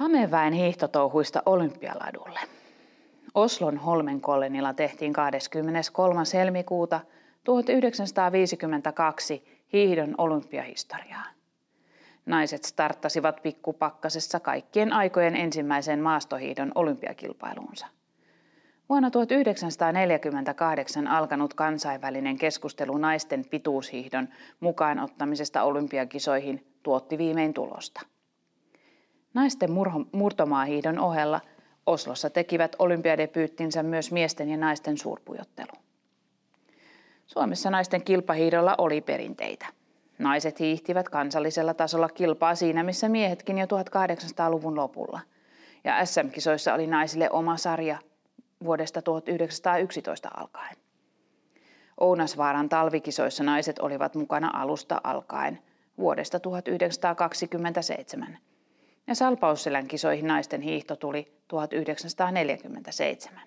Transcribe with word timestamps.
Hameväen 0.00 0.52
hiihtotouhuista 0.52 1.42
olympialadulle. 1.46 2.40
Oslon 3.34 3.76
Holmenkollenilla 3.76 4.74
tehtiin 4.74 5.12
23. 5.12 6.22
helmikuuta 6.34 7.00
1952 7.44 9.44
hiihdon 9.72 10.14
olympiahistoriaa. 10.18 11.24
Naiset 12.26 12.64
starttasivat 12.64 13.42
pikkupakkasessa 13.42 14.40
kaikkien 14.40 14.92
aikojen 14.92 15.36
ensimmäisen 15.36 16.00
maastohiihdon 16.00 16.72
olympiakilpailuunsa. 16.74 17.86
Vuonna 18.88 19.10
1948 19.10 21.08
alkanut 21.08 21.54
kansainvälinen 21.54 22.38
keskustelu 22.38 22.98
naisten 22.98 23.44
pituushiihdon 23.50 24.28
mukaan 24.60 24.98
ottamisesta 24.98 25.62
olympiakisoihin 25.62 26.66
tuotti 26.82 27.18
viimein 27.18 27.54
tulosta. 27.54 28.00
Naisten 29.34 29.70
murho, 29.70 30.04
murtomaahiidon 30.12 30.98
ohella 30.98 31.40
Oslossa 31.86 32.30
tekivät 32.30 32.76
olympiadebyyttinsä 32.78 33.82
myös 33.82 34.12
miesten 34.12 34.48
ja 34.48 34.56
naisten 34.56 34.98
suurpujottelu. 34.98 35.72
Suomessa 37.26 37.70
naisten 37.70 38.02
kilpahiidolla 38.02 38.74
oli 38.78 39.00
perinteitä. 39.00 39.66
Naiset 40.18 40.60
hiihtivät 40.60 41.08
kansallisella 41.08 41.74
tasolla 41.74 42.08
kilpaa 42.08 42.54
siinä, 42.54 42.82
missä 42.82 43.08
miehetkin 43.08 43.58
jo 43.58 43.66
1800-luvun 43.66 44.76
lopulla. 44.76 45.20
Ja 45.84 46.04
SM-kisoissa 46.04 46.74
oli 46.74 46.86
naisille 46.86 47.30
oma 47.30 47.56
sarja 47.56 47.98
vuodesta 48.64 49.02
1911 49.02 50.30
alkaen. 50.36 50.76
Ounasvaaran 52.00 52.68
talvikisoissa 52.68 53.44
naiset 53.44 53.78
olivat 53.78 54.14
mukana 54.14 54.50
alusta 54.54 55.00
alkaen 55.04 55.58
vuodesta 55.98 56.40
1927– 56.40 58.38
ja 59.10 59.14
Salpausselän 59.14 59.88
kisoihin 59.88 60.26
naisten 60.26 60.60
hiihto 60.60 60.96
tuli 60.96 61.32
1947. 61.48 63.42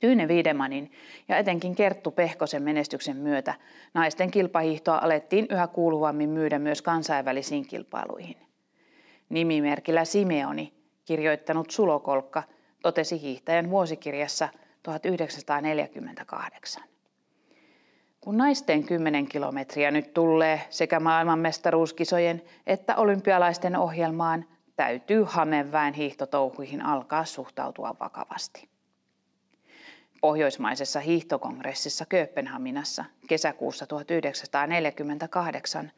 Tyyne 0.00 0.28
Viidemanin 0.28 0.92
ja 1.28 1.38
etenkin 1.38 1.74
Kerttu 1.74 2.10
Pehkosen 2.10 2.62
menestyksen 2.62 3.16
myötä 3.16 3.54
naisten 3.94 4.30
kilpahiihtoa 4.30 4.98
alettiin 5.02 5.46
yhä 5.50 5.66
kuuluvammin 5.66 6.30
myydä 6.30 6.58
myös 6.58 6.82
kansainvälisiin 6.82 7.66
kilpailuihin. 7.66 8.36
Nimimerkillä 9.28 10.04
Simeoni, 10.04 10.72
kirjoittanut 11.04 11.70
Sulokolkka, 11.70 12.42
totesi 12.82 13.20
hiihtäjän 13.20 13.70
vuosikirjassa 13.70 14.48
1948. 14.82 16.82
Kun 18.20 18.36
naisten 18.36 18.84
10 18.84 19.26
kilometriä 19.26 19.90
nyt 19.90 20.14
tulee 20.14 20.60
sekä 20.70 21.00
maailmanmestaruuskisojen 21.00 22.42
että 22.66 22.96
olympialaisten 22.96 23.76
ohjelmaan, 23.76 24.44
täytyy 24.76 25.24
Hameväen 25.26 25.94
hiihtotouhuihin 25.94 26.82
alkaa 26.82 27.24
suhtautua 27.24 27.96
vakavasti. 28.00 28.68
Pohjoismaisessa 30.20 31.00
hiihtokongressissa 31.00 32.06
Kööpenhaminassa 32.06 33.04
kesäkuussa 33.28 33.86
1948 33.86 35.92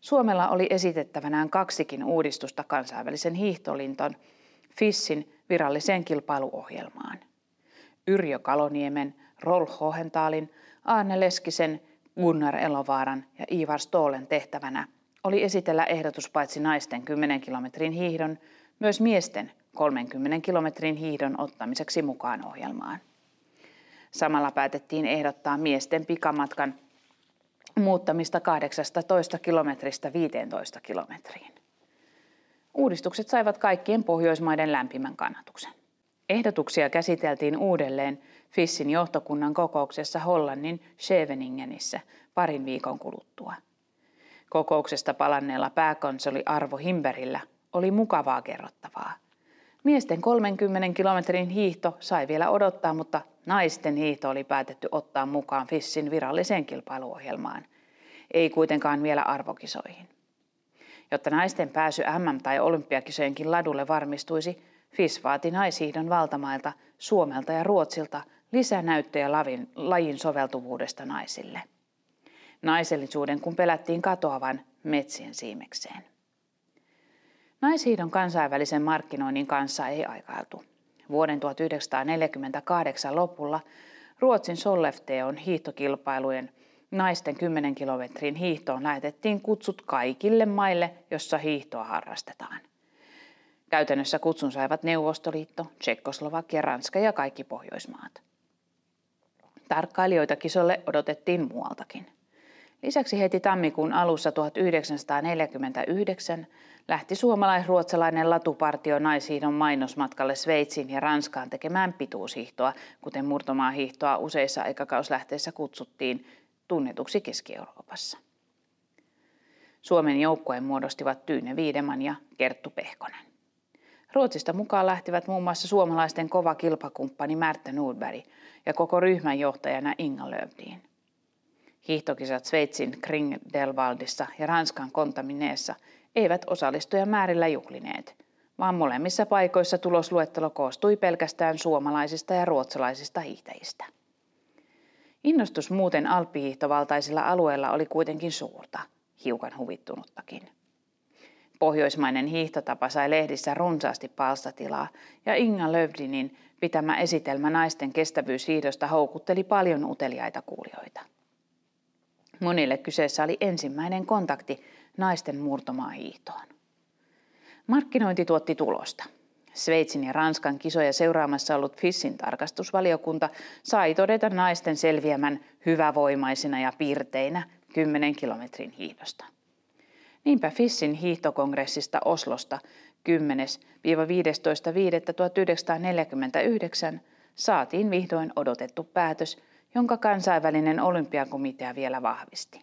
Suomella 0.00 0.48
oli 0.48 0.66
esitettävänään 0.70 1.50
kaksikin 1.50 2.04
uudistusta 2.04 2.64
kansainvälisen 2.64 3.34
hiihtolinton 3.34 4.16
FISSin 4.78 5.32
viralliseen 5.48 6.04
kilpailuohjelmaan. 6.04 7.18
Yrjö 8.06 8.38
Kaloniemen, 8.38 9.14
Rolf 9.42 9.80
Hohentaalin 9.80 10.50
Arne 10.84 11.20
Leskisen, 11.20 11.80
Gunnar 12.20 12.56
Elovaaran 12.56 13.24
ja 13.38 13.44
Ivar 13.50 13.78
Stoolen 13.78 14.26
tehtävänä 14.26 14.88
oli 15.24 15.42
esitellä 15.42 15.84
ehdotus 15.84 16.30
paitsi 16.30 16.60
naisten 16.60 17.02
10 17.02 17.40
kilometrin 17.40 17.92
hiihdon, 17.92 18.38
myös 18.78 19.00
miesten 19.00 19.52
30 19.74 20.44
kilometrin 20.44 20.96
hiihdon 20.96 21.40
ottamiseksi 21.40 22.02
mukaan 22.02 22.46
ohjelmaan. 22.46 22.98
Samalla 24.10 24.50
päätettiin 24.50 25.06
ehdottaa 25.06 25.58
miesten 25.58 26.06
pikamatkan 26.06 26.74
muuttamista 27.78 28.40
18 28.40 29.38
kilometristä 29.38 30.12
15 30.12 30.80
kilometriin. 30.80 31.52
Uudistukset 32.74 33.28
saivat 33.28 33.58
kaikkien 33.58 34.04
Pohjoismaiden 34.04 34.72
lämpimän 34.72 35.16
kannatuksen. 35.16 35.72
Ehdotuksia 36.28 36.90
käsiteltiin 36.90 37.56
uudelleen 37.56 38.18
Fissin 38.50 38.90
johtokunnan 38.90 39.54
kokouksessa 39.54 40.18
Hollannin 40.18 40.82
Scheveningenissä 40.98 42.00
parin 42.34 42.64
viikon 42.64 42.98
kuluttua. 42.98 43.54
Kokouksesta 44.50 45.14
palanneella 45.14 45.70
pääkonsoli 45.70 46.42
Arvo 46.46 46.76
Himberillä 46.76 47.40
oli 47.72 47.90
mukavaa 47.90 48.42
kerrottavaa. 48.42 49.12
Miesten 49.84 50.20
30 50.20 50.96
kilometrin 50.96 51.48
hiihto 51.48 51.96
sai 52.00 52.28
vielä 52.28 52.50
odottaa, 52.50 52.94
mutta 52.94 53.20
naisten 53.46 53.96
hiihto 53.96 54.30
oli 54.30 54.44
päätetty 54.44 54.88
ottaa 54.92 55.26
mukaan 55.26 55.66
Fissin 55.66 56.10
viralliseen 56.10 56.66
kilpailuohjelmaan. 56.66 57.64
Ei 58.34 58.50
kuitenkaan 58.50 59.02
vielä 59.02 59.22
arvokisoihin. 59.22 60.08
Jotta 61.10 61.30
naisten 61.30 61.68
pääsy 61.68 62.02
MM- 62.02 62.42
tai 62.42 62.58
olympiakisojenkin 62.58 63.50
ladulle 63.50 63.88
varmistuisi, 63.88 64.62
FIS 64.90 65.24
vaati 65.24 65.50
naishiihdon 65.50 66.08
valtamailta 66.08 66.72
Suomelta 66.98 67.52
ja 67.52 67.62
Ruotsilta 67.62 68.22
lisänäyttöjä 68.52 69.32
lavin, 69.32 69.70
lajin 69.74 70.18
soveltuvuudesta 70.18 71.04
naisille. 71.04 71.62
Naisellisuuden 72.62 73.40
kun 73.40 73.56
pelättiin 73.56 74.02
katoavan 74.02 74.60
metsien 74.82 75.34
siimekseen. 75.34 76.04
Naishiidon 77.60 78.10
kansainvälisen 78.10 78.82
markkinoinnin 78.82 79.46
kanssa 79.46 79.88
ei 79.88 80.04
aikailtu. 80.04 80.64
Vuoden 81.10 81.40
1948 81.40 83.16
lopulla 83.16 83.60
Ruotsin 84.18 84.56
Sollefteon 84.56 85.36
hiihtokilpailujen 85.36 86.50
naisten 86.90 87.36
10 87.36 87.74
kilometrin 87.74 88.34
hiihtoon 88.34 88.82
lähetettiin 88.82 89.40
kutsut 89.40 89.82
kaikille 89.86 90.46
maille, 90.46 90.94
jossa 91.10 91.38
hiihtoa 91.38 91.84
harrastetaan. 91.84 92.60
Käytännössä 93.70 94.18
kutsun 94.18 94.52
saivat 94.52 94.82
Neuvostoliitto, 94.82 95.66
Tsekkoslovakia, 95.78 96.62
Ranska 96.62 96.98
ja 96.98 97.12
kaikki 97.12 97.44
Pohjoismaat. 97.44 98.27
Tarkkailijoita 99.68 100.36
kisolle 100.36 100.80
odotettiin 100.86 101.48
muualtakin. 101.52 102.06
Lisäksi 102.82 103.20
heti 103.20 103.40
tammikuun 103.40 103.92
alussa 103.92 104.32
1949 104.32 106.46
lähti 106.88 107.14
suomalais-ruotsalainen 107.14 108.30
latupartio 108.30 108.98
naishiidon 108.98 109.54
mainosmatkalle 109.54 110.34
Sveitsiin 110.34 110.90
ja 110.90 111.00
Ranskaan 111.00 111.50
tekemään 111.50 111.92
pituushiihtoa, 111.92 112.72
kuten 113.00 113.24
murtomaahiihtoa 113.24 114.16
useissa 114.16 114.62
aikakauslähteissä 114.62 115.52
kutsuttiin, 115.52 116.26
tunnetuksi 116.68 117.20
Keski-Euroopassa. 117.20 118.18
Suomen 119.82 120.20
joukkueen 120.20 120.64
muodostivat 120.64 121.26
Tyyne 121.26 121.56
Viideman 121.56 122.02
ja 122.02 122.14
Kerttu 122.38 122.70
Pehkonen. 122.70 123.27
Ruotsista 124.12 124.52
mukaan 124.52 124.86
lähtivät 124.86 125.26
muun 125.26 125.42
muassa 125.42 125.68
suomalaisten 125.68 126.28
kova 126.28 126.54
kilpakumppani 126.54 127.36
Märtä 127.36 127.72
Nordberg 127.72 128.24
ja 128.66 128.74
koko 128.74 129.00
ryhmän 129.00 129.38
johtajana 129.38 129.94
Inga 129.98 130.30
Lövdin. 130.30 130.82
Hiihtokisat 131.88 132.44
Sveitsin 132.44 132.98
Kringdelwaldissa 133.02 134.26
ja 134.38 134.46
Ranskan 134.46 134.92
Kontamineessa 134.92 135.74
eivät 136.16 136.44
määrillä 137.06 137.48
juhlineet, 137.48 138.16
vaan 138.58 138.74
molemmissa 138.74 139.26
paikoissa 139.26 139.78
tulosluettelo 139.78 140.50
koostui 140.50 140.96
pelkästään 140.96 141.58
suomalaisista 141.58 142.34
ja 142.34 142.44
ruotsalaisista 142.44 143.20
hiihtäjistä. 143.20 143.84
Innostus 145.24 145.70
muuten 145.70 146.06
alppihiihtovaltaisilla 146.06 147.20
alueilla 147.20 147.70
oli 147.70 147.86
kuitenkin 147.86 148.32
suurta, 148.32 148.78
hiukan 149.24 149.56
huvittunuttakin. 149.58 150.48
Pohjoismainen 151.58 152.26
hiihtotapa 152.26 152.88
sai 152.88 153.10
lehdissä 153.10 153.54
runsaasti 153.54 154.08
palstatilaa 154.08 154.88
ja 155.26 155.34
Inga 155.34 155.72
Lövdinin 155.72 156.36
pitämä 156.60 157.00
esitelmä 157.00 157.50
naisten 157.50 157.92
kestävyyshiihdosta 157.92 158.86
houkutteli 158.86 159.44
paljon 159.44 159.84
uteliaita 159.84 160.42
kuulijoita. 160.42 161.00
Monille 162.40 162.78
kyseessä 162.78 163.24
oli 163.24 163.36
ensimmäinen 163.40 164.06
kontakti 164.06 164.64
naisten 164.96 165.36
murtomaa 165.36 165.88
hiihtoon. 165.90 166.46
Markkinointi 167.66 168.24
tuotti 168.24 168.54
tulosta. 168.54 169.04
Sveitsin 169.54 170.04
ja 170.04 170.12
Ranskan 170.12 170.58
kisoja 170.58 170.92
seuraamassa 170.92 171.56
ollut 171.56 171.76
Fissin 171.76 172.18
tarkastusvaliokunta 172.18 173.28
sai 173.62 173.94
todeta 173.94 174.28
naisten 174.30 174.76
selviämän 174.76 175.40
hyvävoimaisina 175.66 176.60
ja 176.60 176.72
piirteinä 176.78 177.42
10 177.74 178.16
kilometrin 178.16 178.70
hiihdosta. 178.70 179.24
Niinpä 180.28 180.50
Fissin 180.50 180.92
hiihtokongressista 180.92 182.00
Oslosta 182.04 182.58
10-15.5.1949 186.94 187.00
saatiin 187.34 187.90
vihdoin 187.90 188.32
odotettu 188.36 188.84
päätös, 188.84 189.38
jonka 189.74 189.96
kansainvälinen 189.96 190.80
olympiakomitea 190.80 191.74
vielä 191.74 192.02
vahvisti. 192.02 192.60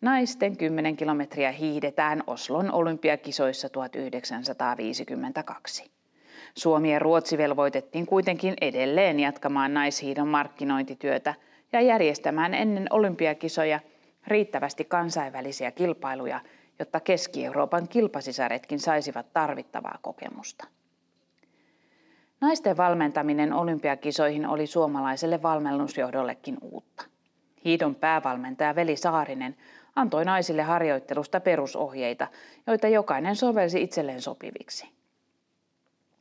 Naisten 0.00 0.56
10 0.56 0.96
kilometriä 0.96 1.52
hiihdetään 1.52 2.22
Oslon 2.26 2.72
olympiakisoissa 2.72 3.68
1952. 3.68 5.90
Suomi 6.54 6.92
ja 6.92 6.98
Ruotsi 6.98 7.38
velvoitettiin 7.38 8.06
kuitenkin 8.06 8.54
edelleen 8.60 9.20
jatkamaan 9.20 9.74
naishiidon 9.74 10.28
markkinointityötä 10.28 11.34
ja 11.72 11.80
järjestämään 11.80 12.54
ennen 12.54 12.86
olympiakisoja 12.90 13.80
riittävästi 14.26 14.84
kansainvälisiä 14.84 15.70
kilpailuja, 15.70 16.40
jotta 16.78 17.00
Keski-Euroopan 17.00 17.88
kilpasisaretkin 17.88 18.80
saisivat 18.80 19.32
tarvittavaa 19.32 19.98
kokemusta. 20.02 20.66
Naisten 22.40 22.76
valmentaminen 22.76 23.52
olympiakisoihin 23.52 24.46
oli 24.46 24.66
suomalaiselle 24.66 25.42
valmennusjohdollekin 25.42 26.58
uutta. 26.62 27.04
Hiidon 27.64 27.94
päävalmentaja 27.94 28.74
Veli 28.74 28.96
Saarinen 28.96 29.56
antoi 29.96 30.24
naisille 30.24 30.62
harjoittelusta 30.62 31.40
perusohjeita, 31.40 32.26
joita 32.66 32.88
jokainen 32.88 33.36
sovelsi 33.36 33.82
itselleen 33.82 34.22
sopiviksi. 34.22 34.88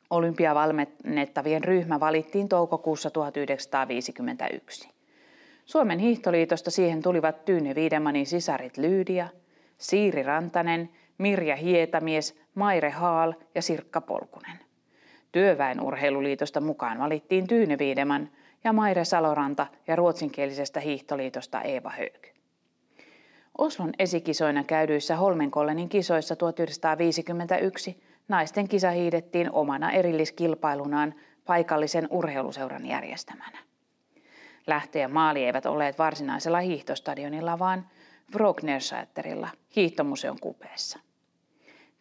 Olympiavalmennettavien 0.10 1.64
ryhmä 1.64 2.00
valittiin 2.00 2.50
toukokuussa 2.50 3.10
1951. 3.10 4.90
Suomen 5.66 6.00
hiihtoliitosta 6.00 6.72
siihen 6.72 7.02
tulivat 7.02 7.46
Tyyne 7.46 7.76
Viidemanin 7.76 8.26
sisarit 8.26 8.78
Lyydia, 8.78 9.28
Siiri 9.78 10.24
Rantanen, 10.24 10.90
Mirja 11.18 11.56
Hietamies, 11.56 12.42
Maire 12.56 12.90
Haal 12.90 13.34
ja 13.56 13.62
Sirkka 13.62 14.02
Polkunen. 14.02 14.60
Työväenurheiluliitosta 15.32 16.62
mukaan 16.62 17.00
valittiin 17.00 17.48
Tyyne 17.48 17.78
Viideman 17.78 18.30
ja 18.64 18.74
Maire 18.74 19.06
Saloranta 19.06 19.68
ja 19.88 19.96
ruotsinkielisestä 19.96 20.80
hiihtoliitosta 20.80 21.62
Eeva 21.62 21.90
Höök. 21.90 22.28
Oslon 23.58 23.94
esikisoina 24.00 24.64
käydyissä 24.64 25.16
Holmenkollenin 25.16 25.90
kisoissa 25.90 26.36
1951 26.36 28.04
naisten 28.28 28.68
kisa 28.68 28.92
hiidettiin 28.92 29.52
omana 29.52 29.92
erilliskilpailunaan 29.92 31.14
paikallisen 31.46 32.08
urheiluseuran 32.10 32.86
järjestämänä. 32.86 33.58
Lähtö 34.68 35.00
ja 35.00 35.10
maali 35.10 35.46
eivät 35.46 35.66
olleet 35.66 36.00
varsinaisella 36.00 36.60
hiihtostadionilla, 36.60 37.60
vaan 37.60 37.88
Vrognersätterillä 38.34 39.50
hiihtomuseon 39.76 40.40
kupeessa. 40.42 41.00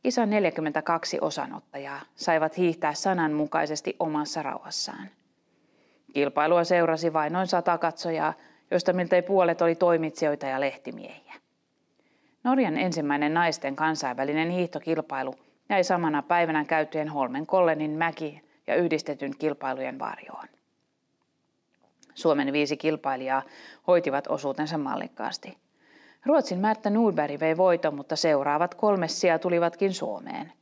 Kisan 0.02 0.30
42 0.30 1.18
osanottajaa 1.20 2.00
saivat 2.14 2.56
hiihtää 2.56 2.94
sananmukaisesti 2.94 3.96
omassa 3.98 4.42
rauhassaan. 4.42 5.08
Kilpailua 6.14 6.64
seurasi 6.64 7.12
vain 7.12 7.32
noin 7.32 7.46
sata 7.46 7.78
katsojaa, 7.78 8.34
joista 8.70 8.92
miltei 8.92 9.22
puolet 9.22 9.62
oli 9.62 9.74
toimitsijoita 9.74 10.46
ja 10.46 10.60
lehtimiehiä. 10.60 11.34
Norjan 12.44 12.78
ensimmäinen 12.78 13.34
naisten 13.34 13.76
kansainvälinen 13.76 14.50
hiihtokilpailu 14.50 15.34
jäi 15.68 15.84
samana 15.84 16.22
päivänä 16.22 16.64
käytyjen 16.64 17.08
Holmen 17.08 17.46
Kollenin 17.46 17.90
mäki 17.90 18.42
ja 18.66 18.74
yhdistetyn 18.74 19.32
kilpailujen 19.38 19.98
varjoon. 19.98 20.48
Suomen 22.14 22.52
viisi 22.52 22.76
kilpailijaa 22.76 23.42
hoitivat 23.86 24.26
osuutensa 24.26 24.78
mallikkaasti. 24.78 25.63
Ruotsin 26.26 26.58
Märtä 26.58 26.90
Nordberg 26.90 27.40
vei 27.40 27.56
voiton, 27.56 27.94
mutta 27.94 28.16
seuraavat 28.16 28.74
kolme 28.74 29.08
sijaa 29.08 29.38
tulivatkin 29.38 29.94
Suomeen. 29.94 30.52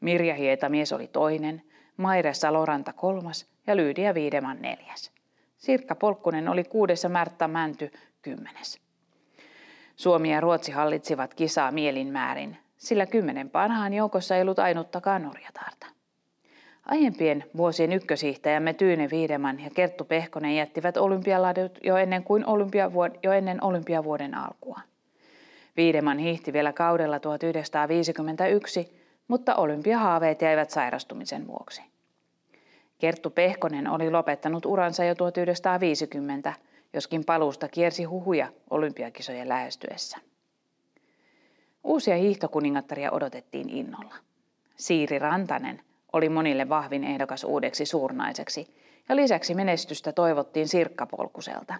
Mirja 0.00 0.34
Hietamies 0.34 0.92
oli 0.92 1.06
toinen, 1.06 1.62
Maire 1.96 2.34
Saloranta 2.34 2.92
kolmas 2.92 3.46
ja 3.66 3.76
Lyydia 3.76 4.14
Viideman 4.14 4.62
neljäs. 4.62 5.12
Sirkka 5.56 5.94
Polkkunen 5.94 6.48
oli 6.48 6.64
kuudessa 6.64 7.08
Märtta 7.08 7.48
Mänty 7.48 7.90
kymmenes. 8.22 8.80
Suomi 9.96 10.32
ja 10.32 10.40
Ruotsi 10.40 10.72
hallitsivat 10.72 11.34
kisaa 11.34 11.72
mielinmäärin, 11.72 12.56
sillä 12.76 13.06
kymmenen 13.06 13.50
parhaan 13.50 13.94
joukossa 13.94 14.36
ei 14.36 14.42
ollut 14.42 14.58
ainuttakaan 14.58 15.22
Norjataarta. 15.22 15.86
Aiempien 16.86 17.44
vuosien 17.56 17.92
ykkösiihtäjämme 17.92 18.72
Tyyne 18.72 19.08
Viideman 19.10 19.60
ja 19.60 19.70
Kerttu 19.74 20.04
Pehkonen 20.04 20.56
jättivät 20.56 20.96
olympialadut 20.96 21.78
jo 21.82 21.96
ennen, 21.96 22.24
kuin 22.24 22.44
olympiavuod- 22.44 23.18
jo 23.22 23.32
ennen 23.32 23.64
olympiavuoden 23.64 24.34
alkua. 24.34 24.80
Viideman 25.76 26.18
hiihti 26.18 26.52
vielä 26.52 26.72
kaudella 26.72 27.20
1951, 27.20 29.02
mutta 29.28 29.54
olympiahaaveet 29.54 30.42
jäivät 30.42 30.70
sairastumisen 30.70 31.46
vuoksi. 31.46 31.82
Kerttu 32.98 33.30
Pehkonen 33.30 33.88
oli 33.88 34.10
lopettanut 34.10 34.66
uransa 34.66 35.04
jo 35.04 35.14
1950, 35.14 36.52
joskin 36.92 37.24
paluusta 37.24 37.68
kiersi 37.68 38.04
huhuja 38.04 38.48
olympiakisojen 38.70 39.48
lähestyessä. 39.48 40.18
Uusia 41.84 42.16
hiihtokuningattaria 42.16 43.12
odotettiin 43.12 43.68
innolla. 43.70 44.14
Siiri 44.76 45.18
Rantanen 45.18 45.82
oli 46.12 46.28
monille 46.28 46.68
vahvin 46.68 47.04
ehdokas 47.04 47.44
uudeksi 47.44 47.86
suurnaiseksi, 47.86 48.74
ja 49.08 49.16
lisäksi 49.16 49.54
menestystä 49.54 50.12
toivottiin 50.12 50.68
Sirkkapolkuselta. 50.68 51.74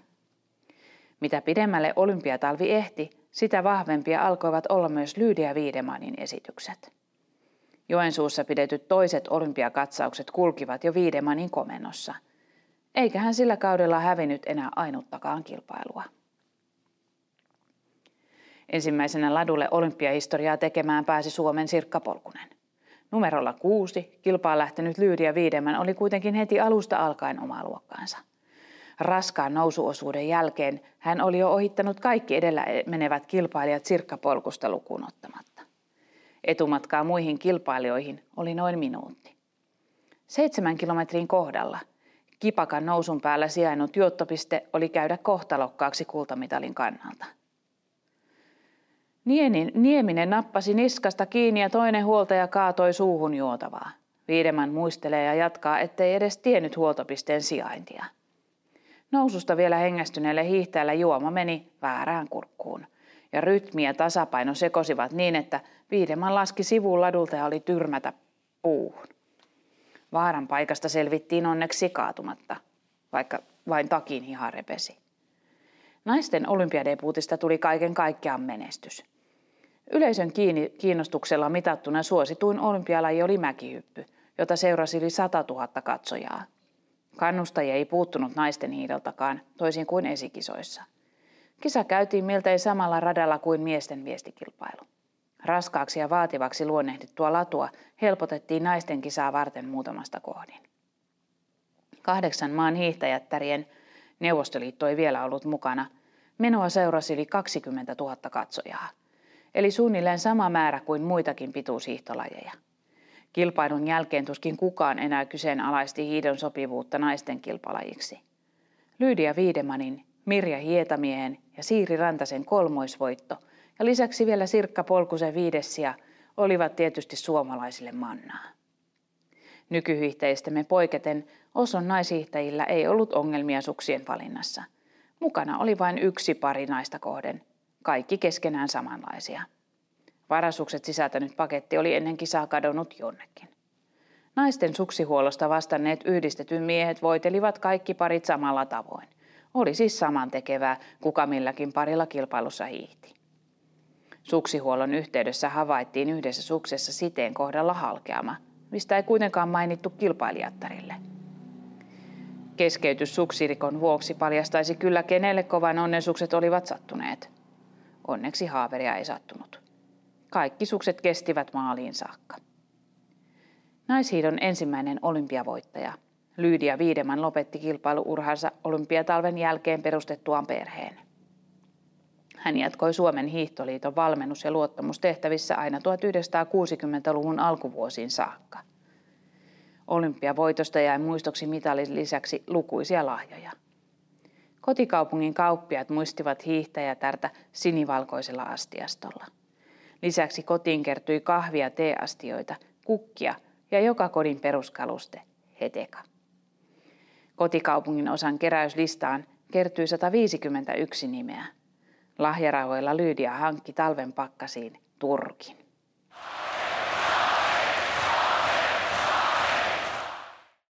Mitä 1.20 1.42
pidemmälle 1.42 1.92
olympiatalvi 1.96 2.70
ehti, 2.70 3.21
sitä 3.32 3.64
vahvempia 3.64 4.26
alkoivat 4.26 4.64
olla 4.68 4.88
myös 4.88 5.16
Lyydia 5.16 5.54
Viidemanin 5.54 6.14
esitykset. 6.16 6.92
Joensuussa 7.88 8.44
pidetyt 8.44 8.88
toiset 8.88 9.28
olympiakatsaukset 9.28 10.30
kulkivat 10.30 10.84
jo 10.84 10.94
Viidemanin 10.94 11.50
komennossa, 11.50 12.14
eikä 12.94 13.18
hän 13.18 13.34
sillä 13.34 13.56
kaudella 13.56 14.00
hävinnyt 14.00 14.42
enää 14.46 14.70
ainuttakaan 14.76 15.44
kilpailua. 15.44 16.02
Ensimmäisenä 18.72 19.34
ladulle 19.34 19.68
olympiahistoriaa 19.70 20.56
tekemään 20.56 21.04
pääsi 21.04 21.30
Suomen 21.30 21.68
Sirkka 21.68 22.00
Polkunen. 22.00 22.48
Numerolla 23.10 23.52
kuusi 23.52 24.18
kilpaan 24.22 24.58
lähtenyt 24.58 24.98
Lyydia 24.98 25.34
Viidemän 25.34 25.80
oli 25.80 25.94
kuitenkin 25.94 26.34
heti 26.34 26.60
alusta 26.60 26.96
alkaen 26.96 27.40
oma 27.40 27.64
luokkaansa. 27.64 28.18
Raskaan 29.00 29.54
nousuosuuden 29.54 30.28
jälkeen 30.28 30.80
hän 30.98 31.20
oli 31.20 31.38
jo 31.38 31.50
ohittanut 31.50 32.00
kaikki 32.00 32.36
edellä 32.36 32.66
menevät 32.86 33.26
kilpailijat 33.26 33.84
sirkkapolkusta 33.84 34.68
lukuun 34.68 35.04
ottamatta. 35.08 35.62
Etumatkaa 36.44 37.04
muihin 37.04 37.38
kilpailijoihin 37.38 38.22
oli 38.36 38.54
noin 38.54 38.78
minuutti. 38.78 39.36
Seitsemän 40.26 40.76
kilometrin 40.76 41.28
kohdalla 41.28 41.78
kipakan 42.40 42.86
nousun 42.86 43.20
päällä 43.20 43.48
sijainnut 43.48 43.96
juottopiste 43.96 44.66
oli 44.72 44.88
käydä 44.88 45.18
kohtalokkaaksi 45.18 46.04
kultamitalin 46.04 46.74
kannalta– 46.74 47.24
Nienin, 49.24 49.72
Nieminen 49.74 50.30
nappasi 50.30 50.74
niskasta 50.74 51.26
kiinni 51.26 51.60
ja 51.60 51.70
toinen 51.70 52.04
huoltaja 52.04 52.48
kaatoi 52.48 52.92
suuhun 52.92 53.34
juotavaa. 53.34 53.90
Viidemän 54.28 54.70
muistelee 54.70 55.24
ja 55.24 55.34
jatkaa, 55.34 55.80
ettei 55.80 56.14
edes 56.14 56.36
tiennyt 56.36 56.76
huoltopisteen 56.76 57.42
sijaintia. 57.42 58.04
Noususta 59.12 59.56
vielä 59.56 59.76
hengästyneelle 59.76 60.48
hiihtäjälle 60.48 60.94
juoma 60.94 61.30
meni 61.30 61.72
väärään 61.82 62.28
kurkkuun. 62.28 62.86
Ja 63.32 63.40
rytmi 63.40 63.84
ja 63.84 63.94
tasapaino 63.94 64.54
sekosivat 64.54 65.12
niin, 65.12 65.36
että 65.36 65.60
Viideman 65.90 66.34
laski 66.34 66.62
sivuun 66.62 67.00
ladulta 67.00 67.36
ja 67.36 67.44
oli 67.44 67.60
tyrmätä 67.60 68.12
puuhun. 68.62 69.06
Vaaran 70.12 70.48
paikasta 70.48 70.88
selvittiin 70.88 71.46
onneksi 71.46 71.90
kaatumatta, 71.90 72.56
vaikka 73.12 73.38
vain 73.68 73.88
takin 73.88 74.22
hihan 74.22 74.52
repesi. 74.52 74.98
Naisten 76.04 76.48
olympiadebuutista 76.48 77.38
tuli 77.38 77.58
kaiken 77.58 77.94
kaikkiaan 77.94 78.40
menestys. 78.40 79.04
Yleisön 79.90 80.32
kiinnostuksella 80.78 81.48
mitattuna 81.48 82.02
suosituin 82.02 82.60
olympialaji 82.60 83.22
oli 83.22 83.38
mäkihyppy, 83.38 84.04
jota 84.38 84.56
seurasi 84.56 84.98
yli 84.98 85.10
100 85.10 85.44
000 85.48 85.68
katsojaa. 85.68 86.42
Kannustajia 87.16 87.74
ei 87.74 87.84
puuttunut 87.84 88.36
naisten 88.36 88.70
hiidoltakaan, 88.70 89.40
toisin 89.58 89.86
kuin 89.86 90.06
esikisoissa. 90.06 90.82
Kisa 91.60 91.84
käytiin 91.84 92.24
miltei 92.24 92.58
samalla 92.58 93.00
radalla 93.00 93.38
kuin 93.38 93.60
miesten 93.60 94.04
viestikilpailu. 94.04 94.86
Raskaaksi 95.44 96.00
ja 96.00 96.10
vaativaksi 96.10 96.66
luonnehdittua 96.66 97.32
latua 97.32 97.68
helpotettiin 98.02 98.62
naisten 98.62 99.00
kisaa 99.00 99.32
varten 99.32 99.68
muutamasta 99.68 100.20
kohdin. 100.20 100.60
Kahdeksan 102.02 102.50
maan 102.50 102.74
hiihtäjättärien 102.74 103.66
Neuvostoliitto 104.20 104.86
ei 104.86 104.96
vielä 104.96 105.24
ollut 105.24 105.44
mukana. 105.44 105.86
Menoa 106.38 106.68
seurasi 106.68 107.14
yli 107.14 107.26
20 107.26 107.94
000 107.98 108.16
katsojaa 108.16 108.88
eli 109.54 109.70
suunnilleen 109.70 110.18
sama 110.18 110.50
määrä 110.50 110.80
kuin 110.80 111.02
muitakin 111.02 111.52
pituushiihtolajeja. 111.52 112.52
Kilpailun 113.32 113.86
jälkeen 113.86 114.24
tuskin 114.24 114.56
kukaan 114.56 114.98
enää 114.98 115.24
kyseenalaisti 115.24 116.06
hiidon 116.06 116.38
sopivuutta 116.38 116.98
naisten 116.98 117.40
kilpalajiksi. 117.40 118.20
Lyydia 118.98 119.36
Viidemanin, 119.36 120.04
Mirja 120.24 120.58
Hietamiehen 120.58 121.38
ja 121.56 121.62
Siiri 121.62 121.96
Rantasen 121.96 122.44
kolmoisvoitto 122.44 123.36
ja 123.78 123.84
lisäksi 123.84 124.26
vielä 124.26 124.46
Sirkka 124.46 124.84
Polkusen 124.84 125.34
viidessia 125.34 125.94
olivat 126.36 126.76
tietysti 126.76 127.16
suomalaisille 127.16 127.92
mannaa. 127.92 128.44
Nykyhiihteistämme 129.70 130.64
poiketen 130.64 131.24
Oson 131.54 131.88
naishiihtäjillä 131.88 132.64
ei 132.64 132.86
ollut 132.86 133.12
ongelmia 133.12 133.60
suksien 133.60 134.02
valinnassa. 134.08 134.62
Mukana 135.20 135.58
oli 135.58 135.78
vain 135.78 135.98
yksi 135.98 136.34
pari 136.34 136.66
naista 136.66 136.98
kohden, 136.98 137.42
kaikki 137.82 138.18
keskenään 138.18 138.68
samanlaisia. 138.68 139.42
Varasukset 140.30 140.84
sisältänyt 140.84 141.36
paketti 141.36 141.78
oli 141.78 141.94
ennen 141.94 142.16
kisaa 142.16 142.46
kadonnut 142.46 142.98
jonnekin. 142.98 143.48
Naisten 144.36 144.74
suksihuollosta 144.74 145.48
vastanneet 145.48 146.00
yhdistetyn 146.04 146.62
miehet 146.62 147.02
voitelivat 147.02 147.58
kaikki 147.58 147.94
parit 147.94 148.24
samalla 148.24 148.66
tavoin. 148.66 149.08
Oli 149.54 149.74
siis 149.74 149.98
saman 149.98 150.30
tekevää, 150.30 150.76
kuka 151.00 151.26
milläkin 151.26 151.72
parilla 151.72 152.06
kilpailussa 152.06 152.66
hiihti. 152.66 153.14
Suksihuollon 154.22 154.94
yhteydessä 154.94 155.48
havaittiin 155.48 156.10
yhdessä 156.10 156.42
suksessa 156.42 156.92
siteen 156.92 157.34
kohdalla 157.34 157.74
halkeama, 157.74 158.36
mistä 158.70 158.96
ei 158.96 159.02
kuitenkaan 159.02 159.48
mainittu 159.48 159.90
kilpailijattarille. 159.90 160.94
Keskeytys 162.56 163.14
suksirikon 163.14 163.80
vuoksi 163.80 164.14
paljastaisi 164.14 164.76
kyllä 164.76 165.02
kenelle 165.02 165.42
kovan 165.42 165.78
onnensukset 165.78 166.34
olivat 166.34 166.66
sattuneet. 166.66 167.30
Onneksi 168.08 168.46
haaveria 168.46 168.96
ei 168.96 169.04
sattunut. 169.04 169.62
Kaikki 170.32 170.66
sukset 170.66 171.00
kestivät 171.00 171.54
maaliin 171.54 171.94
saakka. 171.94 172.36
Naishiidon 173.88 174.38
ensimmäinen 174.40 174.98
olympiavoittaja, 175.02 175.92
Lyydia 176.36 176.78
Viideman 176.78 177.22
lopetti 177.22 177.58
kilpailuurhansa 177.58 178.52
olympiatalven 178.64 179.38
jälkeen 179.38 179.82
perustettuaan 179.82 180.46
perheen. 180.46 181.00
Hän 182.36 182.56
jatkoi 182.56 182.94
Suomen 182.94 183.26
hiihtoliiton 183.26 183.96
valmennus- 183.96 184.44
ja 184.44 184.50
luottamustehtävissä 184.50 185.56
aina 185.56 185.78
1960-luvun 185.78 187.38
alkuvuosiin 187.38 188.10
saakka. 188.10 188.58
Olympiavoitosta 189.86 190.80
jäi 190.80 190.98
muistoksi 190.98 191.46
mitalin 191.46 191.94
lisäksi 191.94 192.44
lukuisia 192.46 193.06
lahjoja. 193.06 193.50
Kotikaupungin 194.60 195.34
kauppiat 195.34 195.90
muistivat 195.90 196.46
hiihtäjätärtä 196.46 197.30
sinivalkoisella 197.52 198.42
astiastolla. 198.42 199.26
Lisäksi 200.02 200.42
kotiin 200.42 200.82
kertyi 200.82 201.20
kahvia, 201.20 201.70
teeastioita, 201.70 202.54
kukkia 202.84 203.34
ja 203.70 203.80
joka 203.80 204.08
kodin 204.08 204.40
peruskaluste, 204.40 205.22
heteka. 205.60 205.98
Kotikaupungin 207.36 208.08
osan 208.08 208.38
keräyslistaan 208.38 209.24
kertyi 209.52 209.86
151 209.86 211.08
nimeä. 211.08 211.44
Lahjarahoilla 212.18 212.96
Lyydia 212.96 213.32
hankki 213.32 213.72
talven 213.72 214.12
pakkasiin 214.12 214.78
Turkin. 214.98 215.61